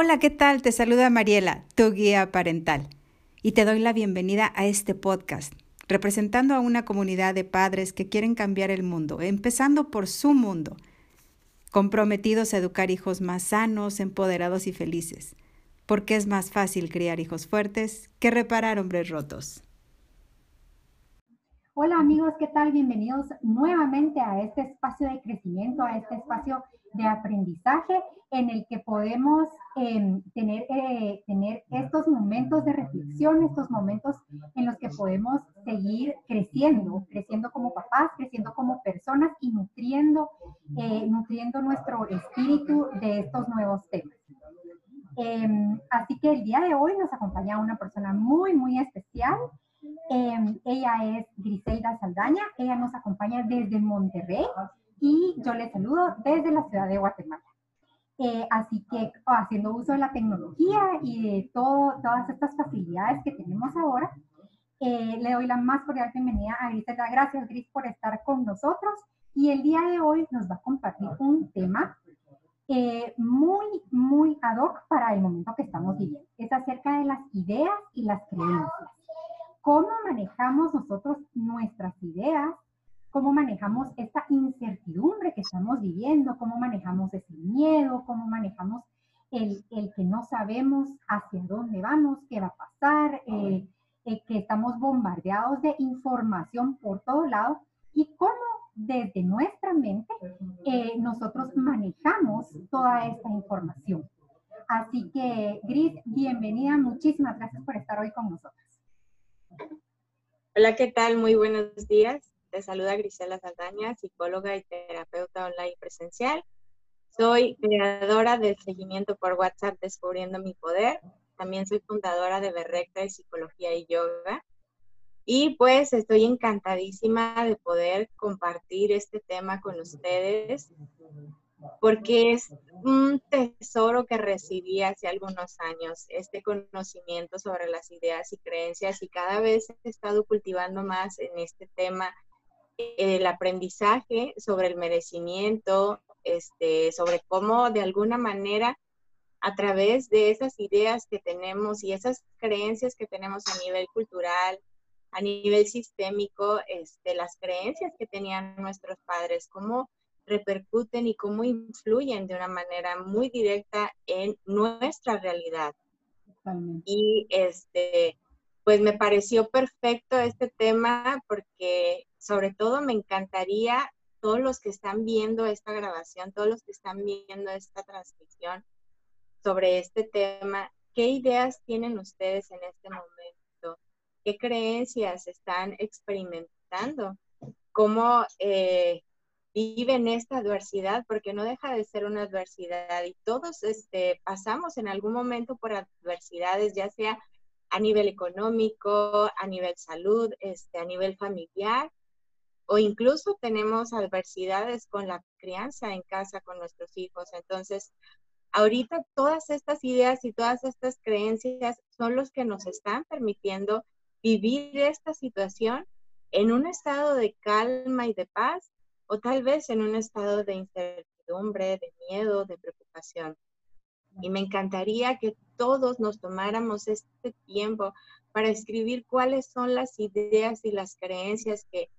[0.00, 0.62] Hola, ¿qué tal?
[0.62, 2.86] Te saluda Mariela, tu guía parental,
[3.42, 5.52] y te doy la bienvenida a este podcast,
[5.88, 10.76] representando a una comunidad de padres que quieren cambiar el mundo, empezando por su mundo,
[11.72, 15.34] comprometidos a educar hijos más sanos, empoderados y felices,
[15.84, 19.64] porque es más fácil criar hijos fuertes que reparar hombres rotos.
[21.74, 22.70] Hola amigos, ¿qué tal?
[22.70, 26.62] Bienvenidos nuevamente a este espacio de crecimiento, a este espacio
[26.94, 33.70] de aprendizaje en el que podemos em, tener, eh, tener estos momentos de reflexión, estos
[33.70, 34.16] momentos
[34.54, 40.30] en los que podemos seguir creciendo, creciendo como papás, creciendo como personas y nutriendo,
[40.76, 44.14] eh, nutriendo nuestro espíritu de estos nuevos temas.
[45.16, 49.36] Em, así que el día de hoy nos acompaña una persona muy, muy especial.
[50.10, 54.46] Em, ella es Griselda Saldaña, ella nos acompaña desde Monterrey
[55.00, 57.42] y yo les saludo desde la ciudad de Guatemala.
[58.18, 63.32] Eh, así que haciendo uso de la tecnología y de todo, todas estas facilidades que
[63.32, 64.10] tenemos ahora,
[64.80, 67.10] eh, le doy la más cordial bienvenida a Griselda.
[67.10, 68.94] Gracias, Gris, por estar con nosotros.
[69.34, 71.96] Y el día de hoy nos va a compartir un tema
[72.66, 76.28] eh, muy, muy ad hoc para el momento que estamos viviendo.
[76.36, 78.90] Es acerca de las ideas y las creencias
[79.68, 82.54] cómo manejamos nosotros nuestras ideas,
[83.18, 88.84] cómo manejamos esta incertidumbre que estamos viviendo, cómo manejamos ese miedo, cómo manejamos
[89.32, 93.66] el, que no sabemos hacia dónde vamos, qué va a pasar, eh,
[94.04, 97.58] eh, que estamos bombardeados de información por todos lados
[97.92, 98.30] y cómo
[98.76, 100.14] desde nuestra mente
[100.64, 104.08] eh, nosotros manejamos toda esta información.
[104.68, 108.80] Así que, Gris, bienvenida, muchísimas gracias por estar hoy con nosotros.
[110.54, 111.18] Hola, ¿qué tal?
[111.18, 112.37] Muy buenos días.
[112.50, 116.42] Te saluda Grisela Saldaña, psicóloga y terapeuta online presencial.
[117.14, 120.98] Soy creadora del seguimiento por WhatsApp Descubriendo mi Poder.
[121.36, 124.42] También soy fundadora de Berrecta de Psicología y Yoga.
[125.26, 130.72] Y pues estoy encantadísima de poder compartir este tema con ustedes
[131.80, 132.48] porque es
[132.84, 139.08] un tesoro que recibí hace algunos años, este conocimiento sobre las ideas y creencias y
[139.08, 142.14] cada vez he estado cultivando más en este tema
[142.78, 148.78] el aprendizaje sobre el merecimiento, este, sobre cómo de alguna manera
[149.40, 154.58] a través de esas ideas que tenemos y esas creencias que tenemos a nivel cultural,
[155.10, 159.88] a nivel sistémico, este, las creencias que tenían nuestros padres, cómo
[160.26, 165.74] repercuten y cómo influyen de una manera muy directa en nuestra realidad.
[166.84, 168.16] Y este,
[168.68, 173.90] pues me pareció perfecto este tema porque sobre todo me encantaría
[174.20, 178.62] todos los que están viendo esta grabación, todos los que están viendo esta transmisión
[179.42, 183.80] sobre este tema, ¿qué ideas tienen ustedes en este momento?
[184.22, 187.16] ¿Qué creencias están experimentando?
[187.72, 189.00] ¿Cómo eh,
[189.54, 194.88] viven esta adversidad porque no deja de ser una adversidad y todos este, pasamos en
[194.88, 197.18] algún momento por adversidades, ya sea
[197.70, 201.90] a nivel económico, a nivel salud, este, a nivel familiar
[202.70, 207.30] o incluso tenemos adversidades con la crianza en casa con nuestros hijos.
[207.32, 207.92] Entonces,
[208.52, 213.84] ahorita todas estas ideas y todas estas creencias son los que nos están permitiendo
[214.22, 215.86] vivir esta situación
[216.30, 218.70] en un estado de calma y de paz
[219.06, 223.34] o tal vez en un estado de incertidumbre, de miedo, de preocupación.
[224.20, 227.92] Y me encantaría que todos nos tomáramos este tiempo
[228.32, 231.90] para escribir cuáles son las ideas y las creencias que,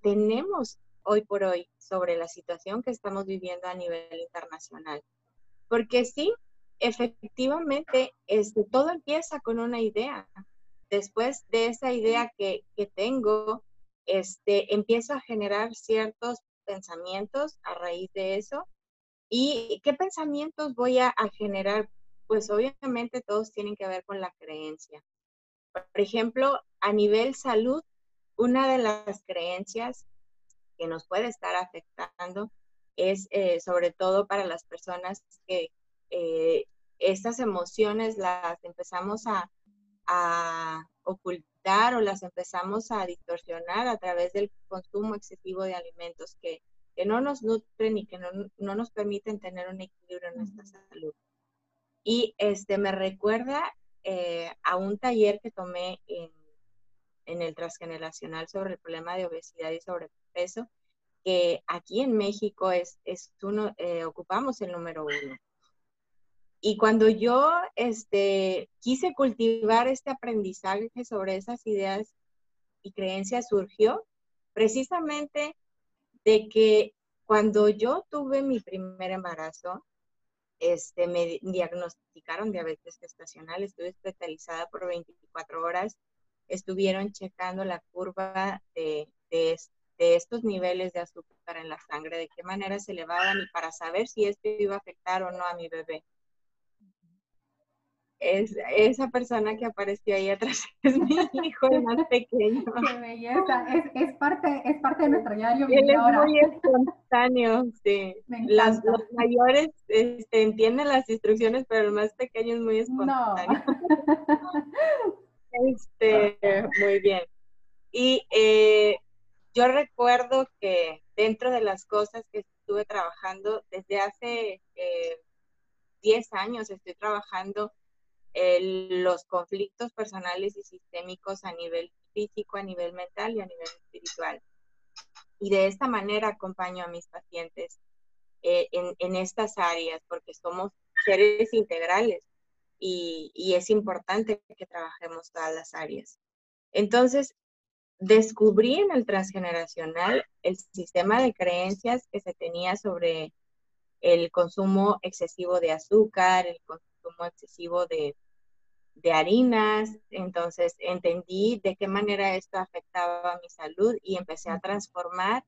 [0.00, 5.02] tenemos hoy por hoy sobre la situación que estamos viviendo a nivel internacional.
[5.68, 6.32] Porque sí,
[6.78, 10.28] efectivamente, este, todo empieza con una idea.
[10.88, 13.64] Después de esa idea que, que tengo,
[14.06, 18.66] este, empiezo a generar ciertos pensamientos a raíz de eso.
[19.34, 21.88] ¿Y qué pensamientos voy a, generar?
[22.26, 25.02] Pues obviamente todos tienen que ver con la creencia.
[25.72, 27.82] Por ejemplo, a nivel salud,
[28.36, 30.04] una de las creencias
[30.76, 32.52] que nos puede estar afectando
[32.96, 35.70] es eh, sobre todo para las personas que
[36.10, 36.66] eh,
[36.98, 39.50] estas emociones las empezamos a,
[40.08, 46.62] a ocultar o las empezamos a distorsionar a través del consumo excesivo de alimentos que,
[47.06, 51.12] no nos nutren y que no, nos permiten tener un equilibrio en nuestra salud.
[52.04, 53.62] Y este me recuerda
[54.04, 56.30] eh, a un taller que tomé en,
[57.24, 60.68] el transgeneracional sobre el problema de obesidad y sobrepeso,
[61.24, 65.36] que aquí en México es, es uno, eh, ocupamos el número uno.
[66.60, 72.14] y cuando yo este, quise cultivar este aprendizaje sobre esas ideas
[72.82, 74.04] y creencias, surgió
[74.52, 75.56] precisamente
[76.24, 79.84] de que cuando yo tuve mi primer embarazo,
[80.58, 85.96] este, me diagnosticaron diabetes gestacional, estuve hospitalizada por 24 horas,
[86.48, 89.58] estuvieron checando la curva de, de,
[89.98, 93.72] de estos niveles de azúcar en la sangre, de qué manera se elevaban y para
[93.72, 96.04] saber si esto iba a afectar o no a mi bebé
[98.22, 102.64] es esa persona que apareció ahí atrás es mi hijo el más pequeño.
[102.88, 108.14] Qué belleza, es, es parte, es parte de nuestro diario Él es muy espontáneo, sí.
[108.46, 113.62] Las, los mayores este, entienden las instrucciones, pero el más pequeño es muy espontáneo.
[115.52, 116.38] este,
[116.80, 117.22] muy bien.
[117.90, 118.96] Y eh,
[119.54, 125.20] yo recuerdo que dentro de las cosas que estuve trabajando desde hace eh,
[126.02, 127.72] 10 años, estoy trabajando
[128.34, 134.42] los conflictos personales y sistémicos a nivel físico, a nivel mental y a nivel espiritual.
[135.38, 137.78] Y de esta manera acompaño a mis pacientes
[138.42, 140.72] eh, en, estas áreas porque somos
[141.04, 142.22] seres integrales
[142.78, 146.18] y, y es importante que trabajemos todas las áreas.
[146.72, 147.34] Entonces,
[147.98, 153.32] descubrí en el transgeneracional el sistema de creencias que se tenía sobre
[154.00, 156.91] el consumo excesivo de azúcar, el consumo
[157.24, 158.16] excesivo de
[158.94, 164.60] de harinas, entonces entendí de qué manera esto afectaba a mi salud y empecé a
[164.60, 165.44] transformar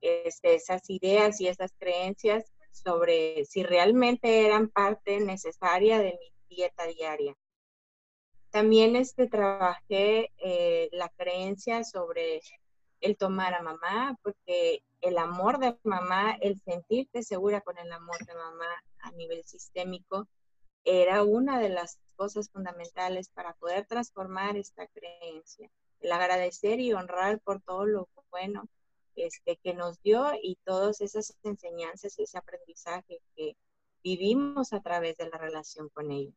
[0.00, 6.86] este, esas ideas y esas creencias sobre si realmente eran parte necesaria de mi dieta
[6.86, 7.36] diaria.
[8.50, 12.40] También este, trabajé eh, la creencia sobre
[13.00, 18.18] el tomar a mamá, porque el amor de mamá, el sentirte segura con el amor
[18.26, 18.68] de mamá
[19.00, 20.28] a nivel sistémico,
[20.84, 25.70] era una de las cosas fundamentales para poder transformar esta creencia.
[26.00, 28.68] El agradecer y honrar por todo lo bueno
[29.14, 33.56] este, que nos dio y todas esas enseñanzas ese aprendizaje que
[34.02, 36.32] vivimos a través de la relación con ella.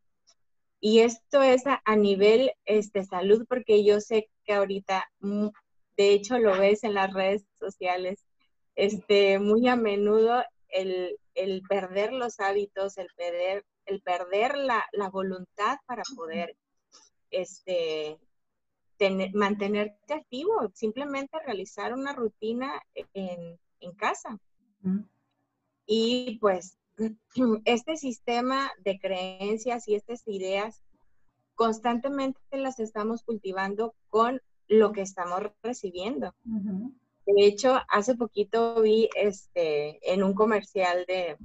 [0.79, 5.47] Y esto es a, nivel este, salud, porque yo sé que ahorita, mm,
[5.97, 8.23] de hecho lo ves en las redes sociales,
[8.75, 15.77] este, muy a menudo el, el perder los hábitos, el perder el perder la, voluntad
[15.85, 16.55] para poder
[17.29, 18.19] este,
[19.33, 22.81] mantenerte activo, simplemente realizar una rutina
[23.13, 23.59] en,
[23.97, 24.39] casa.
[25.85, 26.79] Y pues
[27.65, 30.83] este sistema de creencias y estas ideas
[31.53, 36.33] constantemente las estamos cultivando con lo que estamos recibiendo.
[36.43, 41.37] De hecho, hace poquito vi este en un comercial de,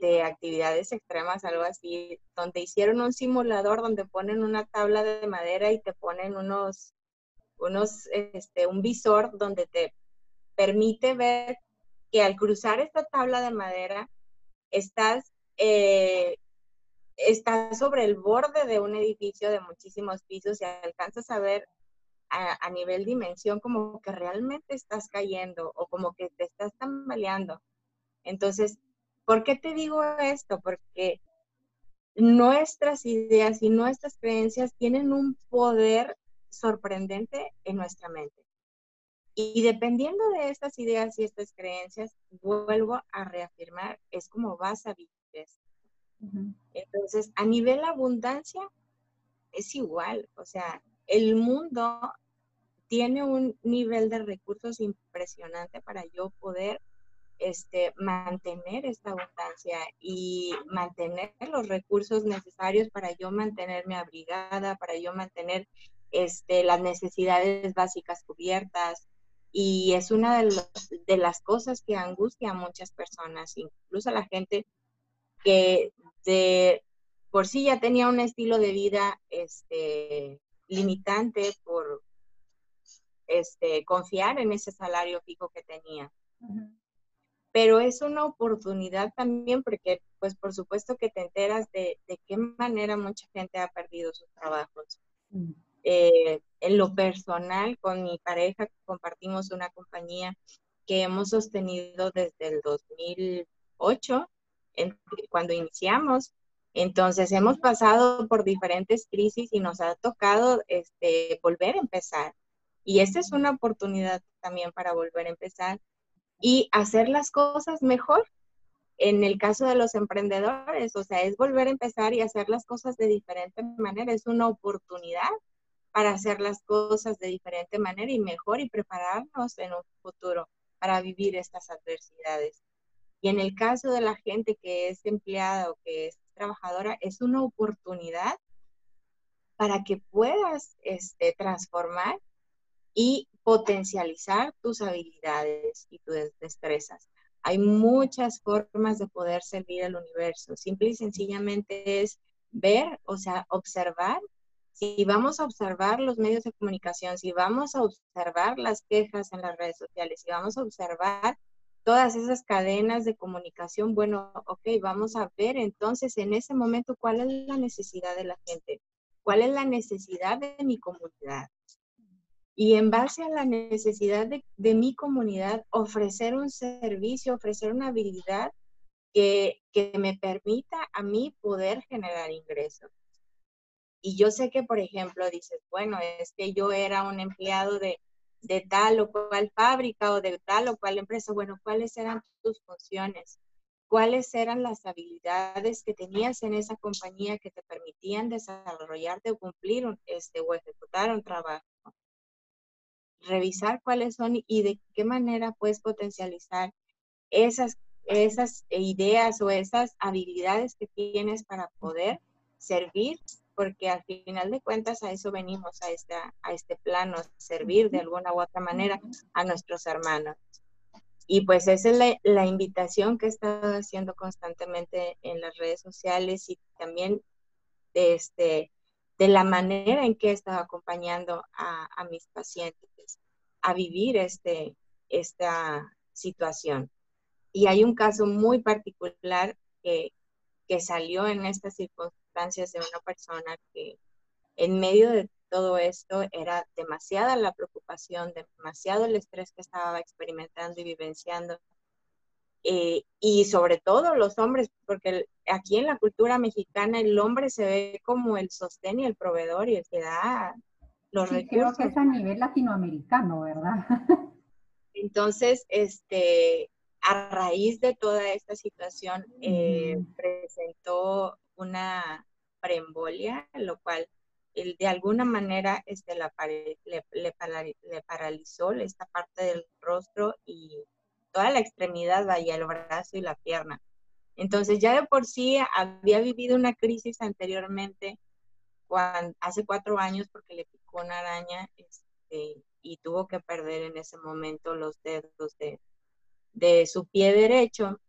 [0.00, 5.72] de actividades extremas, algo así, donde hicieron un simulador donde ponen una tabla de madera
[5.72, 6.94] y te ponen unos,
[7.58, 9.94] unos, este, un visor donde te
[10.54, 11.58] permite ver
[12.10, 14.10] que al cruzar esta tabla de madera
[14.70, 16.36] estás, eh,
[17.16, 21.68] estás sobre el borde de un edificio de muchísimos pisos y alcanzas a ver
[22.28, 27.62] a, a, nivel dimensión como que realmente estás cayendo o como que te estás tambaleando.
[28.24, 28.78] Entonces,
[29.26, 30.60] ¿Por qué te digo esto?
[30.60, 31.20] Porque
[32.14, 36.16] nuestras ideas y nuestras creencias tienen un poder
[36.48, 38.46] sorprendente en nuestra mente.
[39.34, 44.94] Y dependiendo de estas ideas y estas creencias, vuelvo a reafirmar, es como vas a
[44.94, 45.60] vivir esto.
[46.72, 48.62] Entonces, a nivel abundancia,
[49.52, 50.28] es igual.
[50.36, 52.00] O sea, el mundo
[52.86, 56.80] tiene un nivel de recursos impresionante para yo poder
[57.38, 65.12] este, mantener esta abundancia y mantener los recursos necesarios para yo mantenerme abrigada, para yo
[65.12, 65.68] mantener
[66.10, 69.08] este, las necesidades básicas cubiertas.
[69.52, 70.54] Y es una de,
[71.06, 74.66] de las cosas que angustia a muchas personas, incluso a la gente
[75.42, 75.92] que
[76.24, 76.82] de
[77.30, 82.02] por sí ya tenía un estilo de vida este, limitante por
[83.26, 86.10] este, confiar en ese salario fijo que tenía
[87.56, 92.36] pero es una oportunidad también porque, pues, por supuesto que te enteras de, de qué
[92.36, 95.00] manera mucha gente ha perdido sus trabajos.
[95.30, 95.52] Mm.
[95.82, 100.36] Eh, en lo personal, con mi pareja compartimos una compañía
[100.86, 104.30] que hemos sostenido desde el 2008,
[105.30, 106.34] cuando iniciamos.
[106.74, 112.34] Entonces, hemos pasado por diferentes crisis y nos ha tocado este, volver a empezar.
[112.84, 115.80] Y esta es una oportunidad también para volver a empezar
[116.40, 118.26] y hacer las cosas mejor.
[118.98, 122.64] en el caso de los emprendedores, o sea, es volver a empezar y hacer las
[122.64, 125.28] cosas de diferente manera, es una oportunidad
[125.92, 131.00] para hacer las cosas de diferente manera y mejor y prepararnos en un futuro para
[131.02, 132.62] vivir estas adversidades.
[133.20, 137.20] Y en el caso de la gente que es empleada o que es trabajadora, es
[137.20, 138.38] una oportunidad
[139.56, 142.18] para que puedas este, transformar
[142.96, 147.08] y potencializar tus habilidades y tus destrezas.
[147.42, 150.56] Hay muchas formas de poder servir al universo.
[150.56, 152.18] Simple y sencillamente es
[152.50, 154.18] ver, o sea, observar.
[154.72, 159.42] Si vamos a observar los medios de comunicación, si vamos a observar las quejas en
[159.42, 161.38] las redes sociales, si vamos a observar
[161.84, 167.20] todas esas cadenas de comunicación, bueno, ok, vamos a ver entonces en ese momento cuál
[167.20, 168.80] es la necesidad de la gente,
[169.22, 171.48] cuál es la necesidad de mi comunidad,
[172.58, 178.50] y en base a la necesidad de, mi comunidad, ofrecer un servicio, ofrecer una habilidad
[179.12, 179.60] que,
[179.98, 182.90] me permita a mí poder generar ingresos.
[184.00, 188.00] Y yo sé que, por ejemplo, dices, bueno, es que yo era un empleado de,
[188.40, 191.34] de tal o cual fábrica o de tal o cual empresa.
[191.34, 193.38] Bueno, ¿cuáles eran tus funciones?
[193.86, 199.86] ¿Cuáles eran las habilidades que tenías en esa compañía que te permitían desarrollarte o cumplir
[200.06, 201.66] este, o ejecutar un trabajo?
[203.26, 206.72] Revisar cuáles son y de qué manera puedes potencializar
[207.30, 212.20] esas, esas ideas o esas habilidades que tienes para poder
[212.58, 213.18] servir,
[213.54, 218.00] porque al final de cuentas a eso venimos, a, esta, a este plano, servir de
[218.00, 219.00] alguna u otra manera
[219.32, 220.36] a nuestros hermanos.
[221.26, 225.80] Y pues esa es la, la invitación que he estado haciendo constantemente en las redes
[225.80, 227.20] sociales y también
[227.94, 228.70] de, este,
[229.18, 233.18] de la manera en que he estado acompañando a, mis pacientes
[233.62, 234.76] a vivir este,
[235.08, 236.90] esta situación.
[237.52, 240.12] Y hay un caso muy particular que,
[240.68, 243.98] que salió en estas circunstancias de una persona que
[244.56, 250.80] en medio de todo esto era demasiada la preocupación, demasiado el estrés que estaba experimentando
[250.80, 251.58] y vivenciando.
[252.64, 257.64] Eh, y sobre todo los hombres, porque aquí en la cultura mexicana el hombre se
[257.64, 260.54] ve como el sostén y el proveedor y el que da
[261.24, 263.86] sí, Creo que es a nivel latinoamericano, ¿verdad?
[264.94, 272.26] Entonces, este, a raíz de toda esta situación, eh, presentó una
[272.60, 274.08] preembolia, lo cual
[274.54, 280.84] el, de alguna manera este, la, le, le, le, paralizó esta parte del rostro y
[281.30, 283.82] toda la extremidad, vaya, el brazo y la pierna.
[284.36, 288.18] Entonces ya de por sí había vivido una crisis anteriormente
[289.40, 294.16] hace cuatro años porque le picó una araña este, y tuvo que perder en ese
[294.18, 298.00] momento los dedos de, su pie derecho.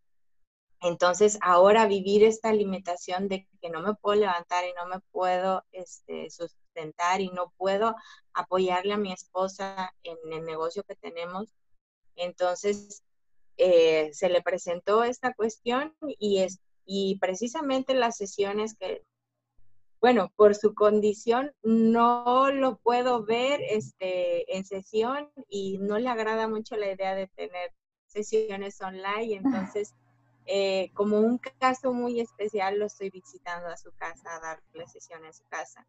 [0.81, 5.65] Entonces, ahora vivir esta limitación de que no me puedo levantar y no me puedo
[5.72, 7.96] este, sustentar y no puedo
[8.34, 11.51] apoyarle a mi esposa en el negocio que tenemos,
[12.15, 13.03] entonces
[13.57, 19.03] eh, se le presentó esta cuestión y, es, y precisamente las sesiones que
[19.99, 26.47] bueno, por su condición no lo puedo ver este, en sesión y no le agrada
[26.47, 27.73] mucho la idea de tener
[28.05, 29.37] sesiones online.
[29.37, 29.95] Entonces,
[30.45, 35.25] eh, como un caso muy especial, lo estoy visitando a su casa, a darle sesión
[35.25, 35.87] en su casa.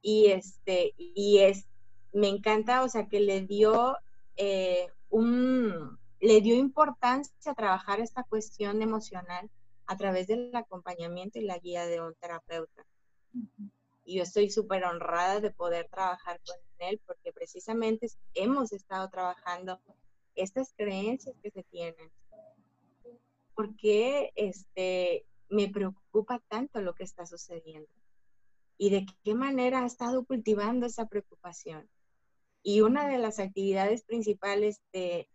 [0.00, 1.66] Y, este, y es,
[2.12, 3.96] me encanta, o sea, que le dio
[4.36, 9.50] eh, un, le dio importancia a trabajar esta cuestión emocional
[9.86, 12.86] a través del acompañamiento y la guía de un terapeuta.
[14.04, 19.80] Y yo estoy súper honrada de poder trabajar con él porque precisamente hemos estado trabajando
[20.34, 22.10] estas creencias que se tienen.
[23.54, 27.90] Porque este, me preocupa tanto lo que está sucediendo?
[28.76, 31.88] ¿Y de qué manera ha estado cultivando esa preocupación?
[32.62, 35.28] Y una de las actividades principales de,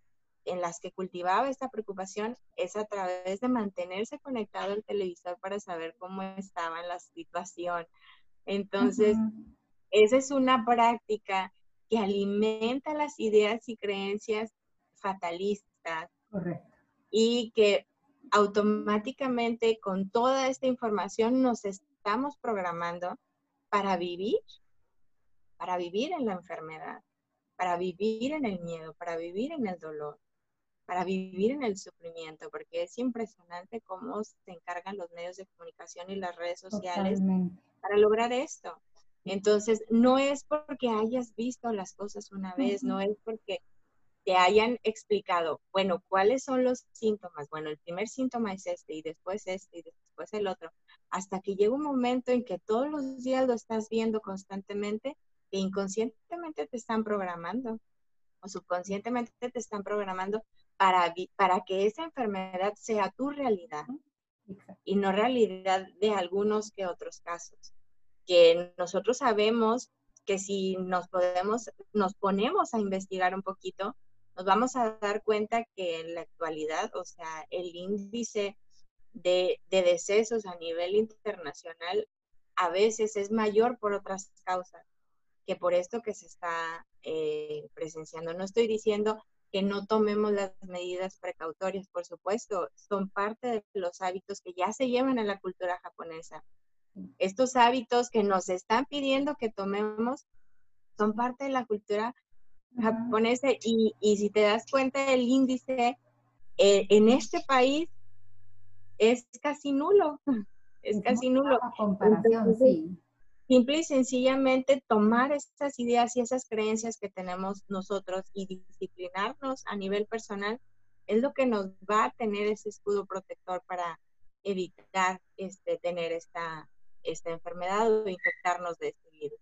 [0.46, 5.60] en las que cultivaba esta preocupación es a través de mantenerse conectado al televisor para
[5.60, 7.88] saber cómo estaba en la situación.
[8.46, 9.18] Entonces,
[9.92, 11.54] esa es una práctica
[11.90, 14.52] que alimenta las ideas y creencias
[14.96, 16.10] fatalistas.
[17.12, 17.86] Y que
[18.32, 23.16] automáticamente con toda esta información nos estamos programando
[23.70, 24.40] para vivir,
[25.58, 27.04] para vivir en la enfermedad,
[27.56, 30.20] para vivir en el miedo, para vivir en el dolor
[30.86, 36.10] para vivir en el sufrimiento, porque es impresionante cómo se encargan los medios de comunicación
[36.10, 37.20] y las redes sociales
[37.82, 38.82] para lograr esto.
[39.26, 43.62] Entonces, no es porque hayas visto las cosas una vez, no es porque
[44.26, 47.50] te hayan explicado, bueno, cuáles son los síntomas.
[47.50, 50.72] Bueno, el primer síntoma es este y después este y después el otro,
[51.10, 55.18] hasta que llega un momento en que todos los días lo estás viendo constantemente
[55.52, 57.80] e inconscientemente te están programando
[58.40, 60.44] o subconscientemente te están programando
[60.84, 63.86] para, para que esa enfermedad sea tu realidad
[64.84, 67.74] y no realidad de algunos que otros casos.
[68.26, 69.92] Que nosotros sabemos
[70.26, 73.96] que si nos podemos, nos ponemos a investigar un poquito,
[74.36, 78.58] nos vamos a dar cuenta que en la actualidad, o sea, el índice
[79.14, 82.10] de, de decesos a nivel internacional
[82.58, 84.86] a veces es mayor por otras causas
[85.46, 88.34] que por esto que se está eh, presenciando.
[88.34, 94.02] No estoy diciendo que no tomemos las medidas precautorias, por supuesto, son parte de los
[94.02, 96.44] hábitos que ya se llevan en la cultura japonesa.
[97.20, 100.26] Estos hábitos que nos están pidiendo que tomemos
[100.98, 102.16] son parte de la cultura
[102.82, 106.00] japonesa y, y si te das cuenta el índice
[106.58, 107.88] eh, en este país
[108.98, 110.20] es casi nulo,
[110.82, 111.60] es casi nulo.
[111.78, 112.98] comparación, sí
[113.54, 119.76] simple y sencillamente tomar esas ideas y esas creencias que tenemos nosotros y disciplinarnos a
[119.76, 120.60] nivel personal
[121.06, 124.00] es lo que nos va a tener ese escudo protector para
[124.44, 126.68] evitar este, tener esta,
[127.04, 129.40] esta enfermedad o infectarnos de este virus.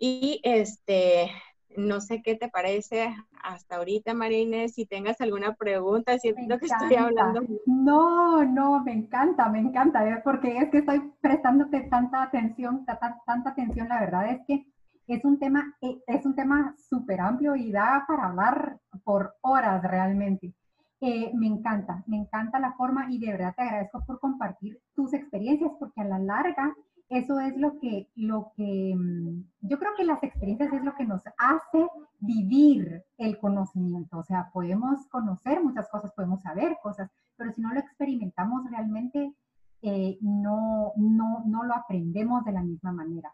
[0.00, 1.30] Y este,
[1.76, 6.66] no sé qué te parece hasta ahorita, María Inés, si tengas alguna pregunta, siento que
[6.66, 7.42] estoy hablando.
[7.66, 10.20] No, no, me encanta, me encanta, ¿eh?
[10.24, 14.66] porque es que estoy prestándote tanta atención, tanta, tanta atención, la verdad es que
[15.06, 19.82] es un tema, eh, es un tema súper amplio y da para hablar por horas
[19.82, 20.54] realmente.
[21.00, 25.14] Eh, me encanta, me encanta la forma y de verdad te agradezco por compartir tus
[25.14, 26.74] experiencias porque a la larga
[27.08, 31.06] eso es lo que, lo que, mm, yo creo que las experiencias es lo que
[31.06, 31.88] nos hace
[32.20, 34.18] vivir el conocimiento.
[34.18, 39.32] O sea, podemos conocer muchas cosas, podemos saber cosas, pero si no lo experimentamos realmente,
[39.80, 43.32] eh, no, no, no lo aprendemos de la misma manera.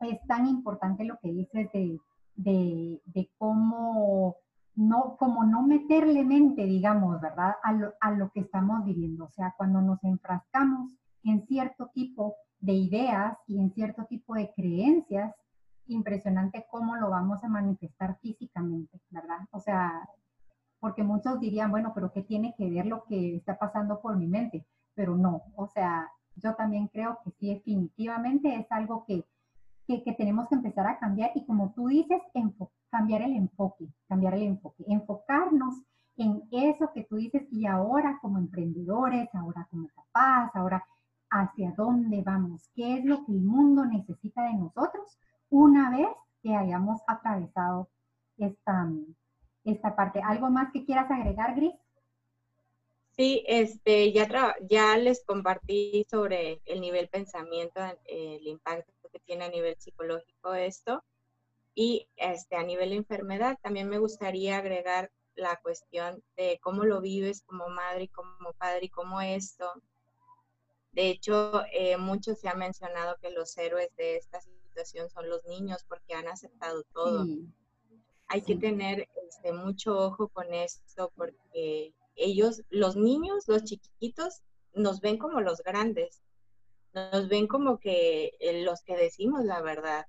[0.00, 1.98] Es tan importante lo que dices de,
[2.36, 4.36] de, de cómo
[4.76, 7.56] no, no meterle mente, digamos, ¿verdad?
[7.62, 9.24] A lo, a lo que estamos viviendo.
[9.24, 10.92] O sea, cuando nos enfrascamos
[11.24, 15.34] en cierto tipo de ideas y en cierto tipo de creencias,
[15.86, 19.40] impresionante cómo lo vamos a manifestar físicamente, ¿verdad?
[19.50, 20.08] O sea,
[20.80, 24.26] porque muchos dirían, bueno, pero ¿qué tiene que ver lo que está pasando por mi
[24.26, 24.64] mente?
[24.94, 29.26] Pero no, o sea, yo también creo que sí, definitivamente es algo que,
[29.86, 32.22] que, tenemos que empezar a cambiar y como tú dices,
[32.88, 35.82] cambiar el enfoque, cambiar el enfoque, enfocarnos
[36.16, 40.82] en eso que tú dices y ahora como emprendedores, ahora como papás, ahora
[41.34, 45.18] hacia dónde vamos, qué es lo que el mundo necesita de nosotros
[45.50, 46.08] una vez
[46.42, 47.88] que hayamos atravesado
[48.38, 48.88] esta,
[49.64, 50.20] esta parte.
[50.22, 51.74] ¿Algo más que quieras agregar, Gris?
[53.16, 54.28] Sí, este, ya,
[54.68, 61.02] ya les compartí sobre el nivel pensamiento, el impacto que tiene a nivel psicológico esto.
[61.74, 67.42] Y este, a nivel enfermedad, también me gustaría agregar la cuestión de cómo lo vives
[67.42, 69.72] como madre y como padre y cómo esto
[70.94, 75.44] de hecho, eh, mucho se ha mencionado que los héroes de esta situación son los
[75.44, 77.26] niños porque han aceptado todo.
[78.28, 85.00] Hay que tener este, mucho ojo con esto porque ellos, los niños, los chiquitos, nos
[85.00, 86.22] ven como los grandes,
[86.92, 90.06] nos ven como que eh, los que decimos la verdad,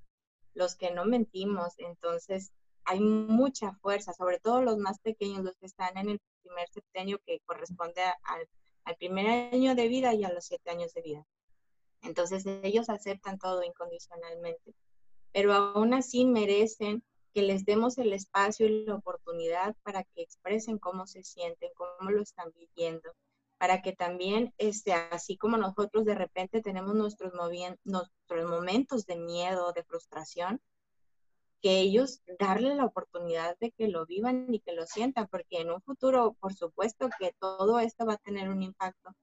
[0.54, 1.74] los que no mentimos.
[1.80, 2.52] Entonces,
[2.84, 7.20] hay mucha fuerza, sobre todo los más pequeños, los que están en el primer septenio
[7.26, 8.48] que corresponde al
[8.86, 11.26] al primer año de vida y a los siete años de vida.
[12.02, 14.74] Entonces ellos aceptan todo incondicionalmente,
[15.32, 20.78] pero aún así merecen que les demos el espacio y la oportunidad para que expresen
[20.80, 23.12] cómo se sienten, cómo lo están viviendo,
[23.58, 27.34] para que también, este, así como nosotros de repente tenemos nuestros,
[27.84, 30.62] nuestros momentos de miedo, de frustración,
[31.66, 35.72] que ellos darle la oportunidad de que lo vivan y que lo sientan, porque en
[35.72, 39.16] un futuro, por supuesto que todo esto va a tener un impacto,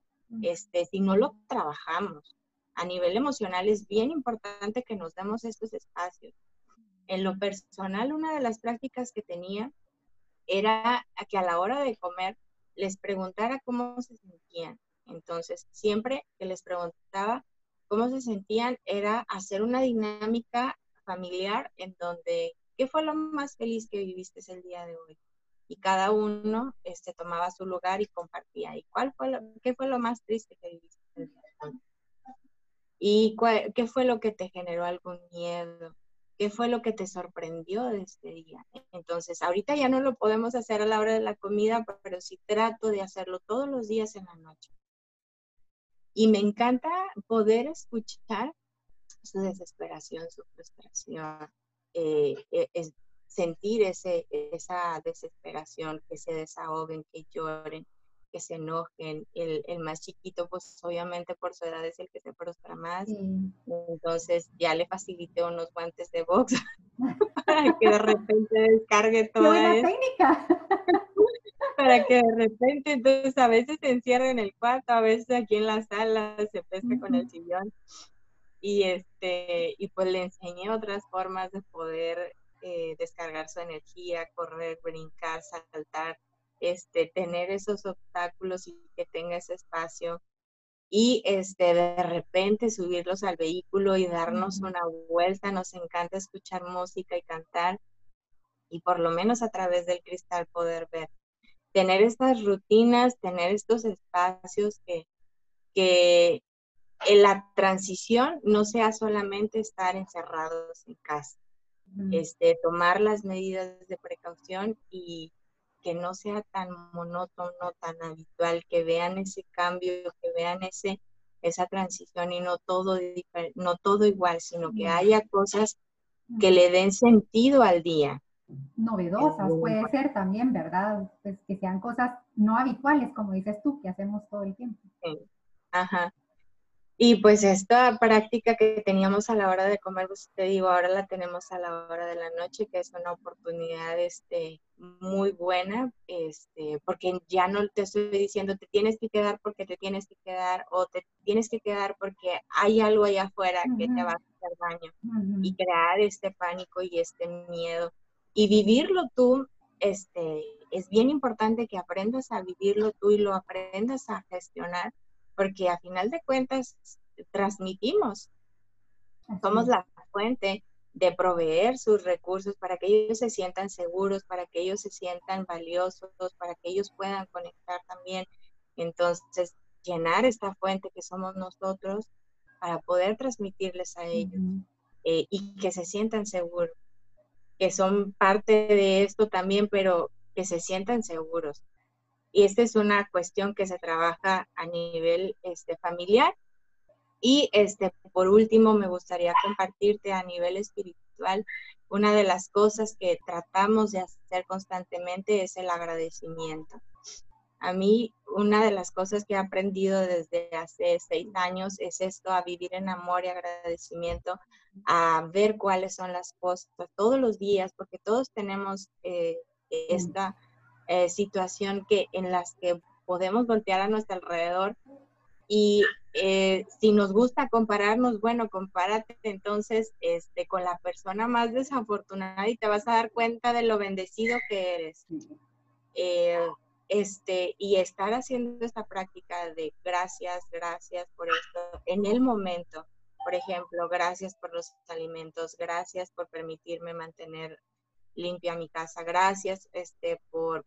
[0.42, 2.34] este, si no lo trabajamos.
[2.74, 6.34] A nivel emocional es bien importante que nos demos estos espacios.
[7.06, 9.70] En lo personal, una de las prácticas que tenía
[10.48, 12.36] era que a la hora de comer
[12.74, 14.80] les preguntara cómo se sentían.
[15.06, 17.46] Entonces, siempre que les preguntaba
[17.86, 23.88] cómo se sentían, era hacer una dinámica familiar en donde, ¿qué fue lo más feliz
[23.88, 25.18] que viviste el día de hoy?
[25.68, 28.76] Y cada uno este, tomaba su lugar y compartía.
[28.76, 31.80] ¿Y cuál fue lo, qué fue lo más triste que viviste el día de hoy?
[33.04, 33.36] ¿Y
[33.74, 35.96] qué fue lo que te generó algún miedo?
[36.38, 38.64] ¿Qué fue lo que te sorprendió de este día?
[38.92, 42.38] Entonces, ahorita ya no lo podemos hacer a la hora de la comida, pero sí
[42.46, 44.70] trato de hacerlo todos los días en la noche.
[46.14, 46.90] Y me encanta
[47.26, 48.52] poder escuchar
[49.22, 51.50] su desesperación, su frustración,
[51.94, 52.68] eh, eh,
[53.26, 57.86] sentir ese, esa desesperación, que se desahoguen, que lloren,
[58.32, 59.26] que se enojen.
[59.34, 63.08] El, el, más chiquito, pues obviamente por su edad es el que se frustra más.
[63.88, 66.54] Entonces ya le facilité unos guantes de box
[67.46, 70.46] para que de repente descargue toda ¡Qué técnica!
[71.76, 75.56] para que de repente, entonces a veces se encierra en el cuarto, a veces aquí
[75.56, 77.72] en la sala se pesca con el sillón.
[78.62, 84.78] Y, este, y pues le enseñé otras formas de poder eh, descargar su energía, correr,
[84.82, 86.18] brincar, saltar,
[86.60, 90.22] este, tener esos obstáculos y que tenga ese espacio
[90.94, 95.50] y este, de repente subirlos al vehículo y darnos una vuelta.
[95.50, 97.80] Nos encanta escuchar música y cantar
[98.68, 101.08] y por lo menos a través del cristal poder ver.
[101.72, 105.06] Tener estas rutinas, tener estos espacios que,
[105.74, 106.42] que
[107.10, 111.38] la transición no sea solamente estar encerrados en casa,
[112.10, 115.32] este, tomar las medidas de precaución y
[115.82, 121.00] que no sea tan monótono, tan habitual, que vean ese cambio, que vean ese,
[121.42, 122.98] esa transición y no todo,
[123.54, 125.78] no todo igual, sino que haya cosas
[126.40, 128.22] que le den sentido al día.
[128.76, 131.10] Novedosas, puede ser también, ¿verdad?
[131.22, 134.78] Pues que sean cosas no habituales, como dices tú, que hacemos todo el tiempo.
[135.72, 136.12] Ajá.
[137.04, 140.86] Y pues esta práctica que teníamos a la hora de comer, pues te digo, ahora
[140.86, 145.92] la tenemos a la hora de la noche, que es una oportunidad este, muy buena,
[146.06, 150.14] este, porque ya no te estoy diciendo te tienes que quedar porque te tienes que
[150.24, 154.14] quedar o te tienes que quedar porque hay algo allá afuera que te va a
[154.14, 154.92] hacer daño
[155.42, 157.92] y crear este pánico y este miedo.
[158.32, 159.48] Y vivirlo tú,
[159.80, 164.94] este, es bien importante que aprendas a vivirlo tú y lo aprendas a gestionar
[165.34, 166.76] porque a final de cuentas
[167.30, 168.30] transmitimos,
[169.40, 170.62] somos la fuente
[170.94, 175.44] de proveer sus recursos para que ellos se sientan seguros, para que ellos se sientan
[175.46, 178.26] valiosos, para que ellos puedan conectar también.
[178.76, 182.06] Entonces, llenar esta fuente que somos nosotros
[182.60, 184.40] para poder transmitirles a ellos
[185.04, 186.70] eh, y que se sientan seguros,
[187.58, 191.62] que son parte de esto también, pero que se sientan seguros.
[192.32, 196.34] Y esta es una cuestión que se trabaja a nivel este, familiar.
[197.20, 201.46] Y este, por último, me gustaría compartirte a nivel espiritual,
[201.88, 206.80] una de las cosas que tratamos de hacer constantemente es el agradecimiento.
[207.60, 212.32] A mí, una de las cosas que he aprendido desde hace seis años es esto,
[212.32, 214.40] a vivir en amor y agradecimiento,
[214.86, 219.36] a ver cuáles son las cosas todos los días, porque todos tenemos eh,
[219.70, 220.34] esta
[220.88, 224.76] eh, situación que, en las que podemos voltear a nuestro alrededor
[225.54, 232.48] y eh, si nos gusta compararnos, bueno, compárate entonces este, con la persona más desafortunada
[232.48, 235.06] y te vas a dar cuenta de lo bendecido que eres.
[235.94, 236.38] Eh,
[236.88, 242.86] este, y estar haciendo esta práctica de gracias, gracias por esto en el momento.
[243.22, 247.58] Por ejemplo, gracias por los alimentos, gracias por permitirme mantener
[248.14, 249.02] limpia mi casa.
[249.02, 250.64] Gracias este, por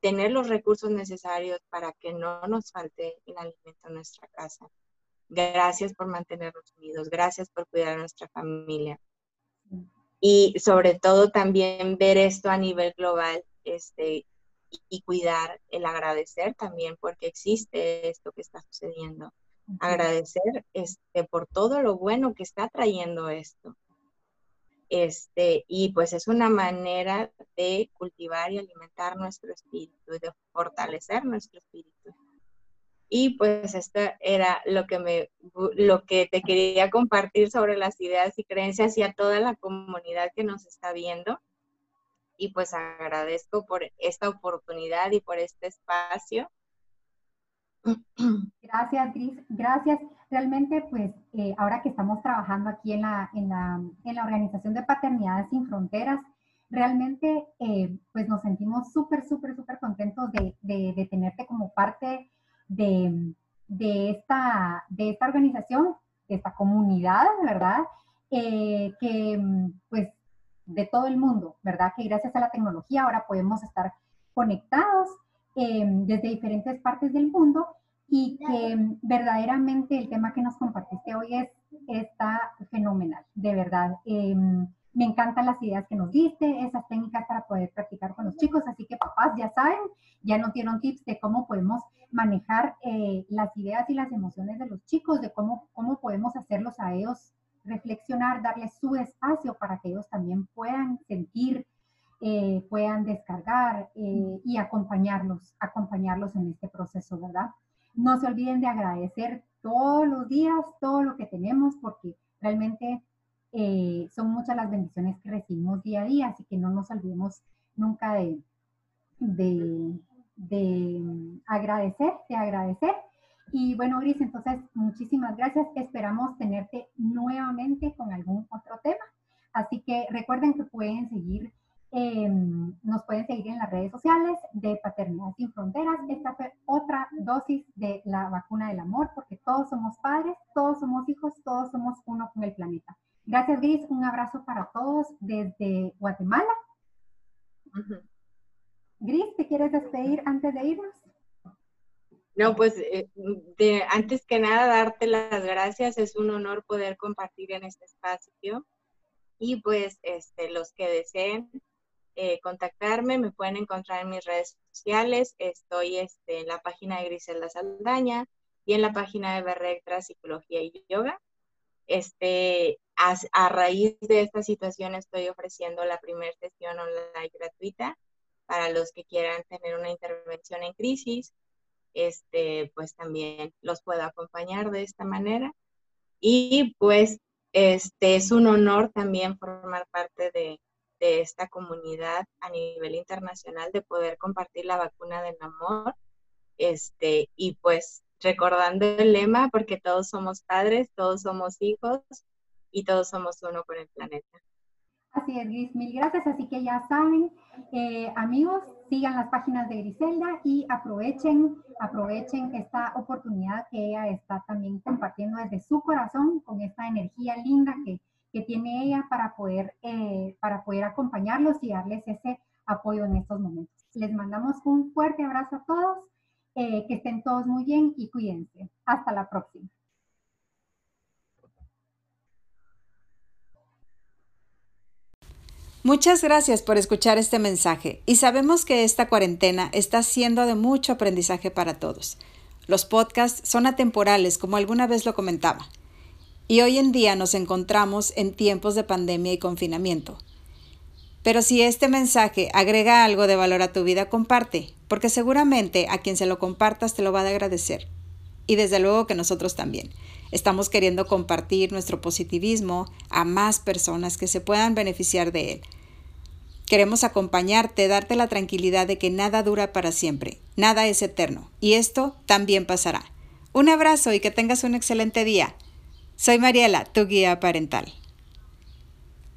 [0.00, 4.68] tener los recursos necesarios para que no nos falte el alimento en nuestra casa.
[5.28, 7.08] Gracias por mantenernos unidos.
[7.08, 9.00] Gracias por cuidar a nuestra familia.
[10.20, 14.26] Y sobre todo también ver esto a nivel global este,
[14.88, 19.32] y, cuidar el agradecer también porque existe esto que está sucediendo.
[19.80, 23.74] Agradecer este, por todo lo bueno que está trayendo esto.
[24.88, 31.58] Este, y pues es una manera de cultivar y alimentar nuestro espíritu, de fortalecer nuestro
[31.58, 32.14] espíritu.
[33.08, 35.30] Y pues esto era lo que, me,
[35.74, 40.30] lo que te quería compartir sobre las ideas y creencias y a toda la comunidad
[40.34, 41.40] que nos está viendo.
[42.36, 46.50] Y pues agradezco por esta oportunidad y por este espacio.
[48.62, 49.44] Gracias, Gris.
[49.48, 50.00] Gracias.
[50.30, 54.74] Realmente, pues, eh, ahora que estamos trabajando aquí en la, en la, en la Organización
[54.74, 56.20] de Paternidades Sin Fronteras,
[56.70, 62.30] realmente, eh, pues, nos sentimos súper, súper, súper contentos de, de, tenerte como parte
[62.68, 63.34] de,
[63.68, 65.94] de, esta, de esta organización,
[66.28, 67.80] de esta comunidad, ¿verdad?
[68.30, 69.40] Eh, que,
[69.88, 70.08] pues,
[70.66, 71.92] de todo el mundo, ¿verdad?
[71.96, 73.92] Que gracias a la tecnología ahora podemos estar
[74.32, 75.08] conectados
[75.56, 77.66] Em, desde diferentes partes del mundo
[78.08, 81.48] y que verdaderamente el tema que nos compartiste hoy es
[81.88, 83.96] está fenomenal, de verdad.
[84.04, 88.36] Em, me encantan las ideas que nos diste, esas técnicas para poder practicar con los
[88.36, 89.78] chicos, así que papás ya saben,
[90.22, 94.66] ya nos dieron tips de cómo podemos manejar eh, las ideas y las emociones de
[94.66, 97.32] los chicos, de cómo, cómo podemos hacerlos a ellos
[97.64, 101.66] reflexionar, darles su espacio para que ellos también puedan sentir,
[102.26, 107.50] eh, puedan descargar eh, y acompañarlos, acompañarlos en este proceso, ¿verdad?
[107.92, 113.02] No se olviden de agradecer todos los días todo lo que tenemos porque realmente
[113.52, 117.42] eh, son muchas las bendiciones que recibimos día a día, así que no nos olvidemos
[117.76, 118.40] nunca de,
[119.18, 120.00] de,
[120.36, 122.94] de agradecer, de agradecer.
[123.52, 125.66] Y bueno, Gris, entonces muchísimas gracias.
[125.76, 129.04] Esperamos tenerte nuevamente con algún otro tema.
[129.52, 131.52] Así que recuerden que pueden seguir,
[131.94, 136.00] em, nos pueden seguir en las redes sociales de Paternidad Sin Fronteras.
[136.08, 141.08] Esta fue otra dosis de la vacuna del amor, porque todos somos padres, todos somos
[141.08, 142.96] hijos, todos somos uno con el planeta.
[143.26, 143.86] Gracias, Gris.
[143.88, 146.52] Un abrazo para todos desde Guatemala.
[148.98, 150.94] Gris, ¿te quieres despedir antes de irnos?
[152.36, 153.08] No, pues eh,
[153.58, 158.66] de, antes que nada darte las gracias, es un honor poder compartir en este espacio
[159.38, 161.50] y pues este, los que deseen
[162.16, 167.06] eh, contactarme me pueden encontrar en mis redes sociales, estoy este, en la página de
[167.06, 168.26] Griselda Saldaña
[168.64, 171.20] y en la página de Berrectra Psicología y Yoga.
[171.86, 177.98] Este, a, a raíz de esta situación estoy ofreciendo la primera sesión online gratuita
[178.46, 181.34] para los que quieran tener una intervención en crisis
[181.94, 185.52] este, pues también los puedo acompañar de esta manera.
[186.20, 187.18] Y pues
[187.52, 190.60] este es un honor también formar parte de,
[191.04, 195.94] de esta comunidad a nivel internacional de poder compartir la vacuna del amor.
[196.56, 202.00] Este, y pues recordando el lema, porque todos somos padres, todos somos hijos
[202.70, 204.38] y todos somos uno con el planeta.
[205.12, 206.26] Así es, Gris, mil gracias.
[206.26, 207.30] Así que ya saben,
[207.72, 214.42] eh, amigos, sigan las páginas de Griselda y aprovechen, aprovechen esta oportunidad que ella está
[214.46, 218.00] también compartiendo desde su corazón con esta energía linda que,
[218.34, 223.38] que tiene ella para poder, eh, para poder acompañarlos y darles ese apoyo en estos
[223.38, 223.86] momentos.
[223.94, 225.98] Les mandamos un fuerte abrazo a todos,
[226.56, 228.68] eh, que estén todos muy bien y cuídense.
[228.86, 229.68] Hasta la próxima.
[235.84, 240.94] Muchas gracias por escuchar este mensaje y sabemos que esta cuarentena está siendo de mucho
[240.94, 242.18] aprendizaje para todos.
[242.66, 245.68] Los podcasts son atemporales, como alguna vez lo comentaba,
[246.46, 250.18] y hoy en día nos encontramos en tiempos de pandemia y confinamiento.
[251.22, 255.98] Pero si este mensaje agrega algo de valor a tu vida, comparte, porque seguramente a
[255.98, 257.88] quien se lo compartas te lo va a agradecer.
[258.46, 259.90] Y desde luego que nosotros también.
[260.32, 265.60] Estamos queriendo compartir nuestro positivismo a más personas que se puedan beneficiar de él.
[266.66, 271.74] Queremos acompañarte, darte la tranquilidad de que nada dura para siempre, nada es eterno, y
[271.74, 273.04] esto también pasará.
[273.52, 275.54] Un abrazo y que tengas un excelente día.
[276.16, 277.92] Soy Mariela, tu guía parental.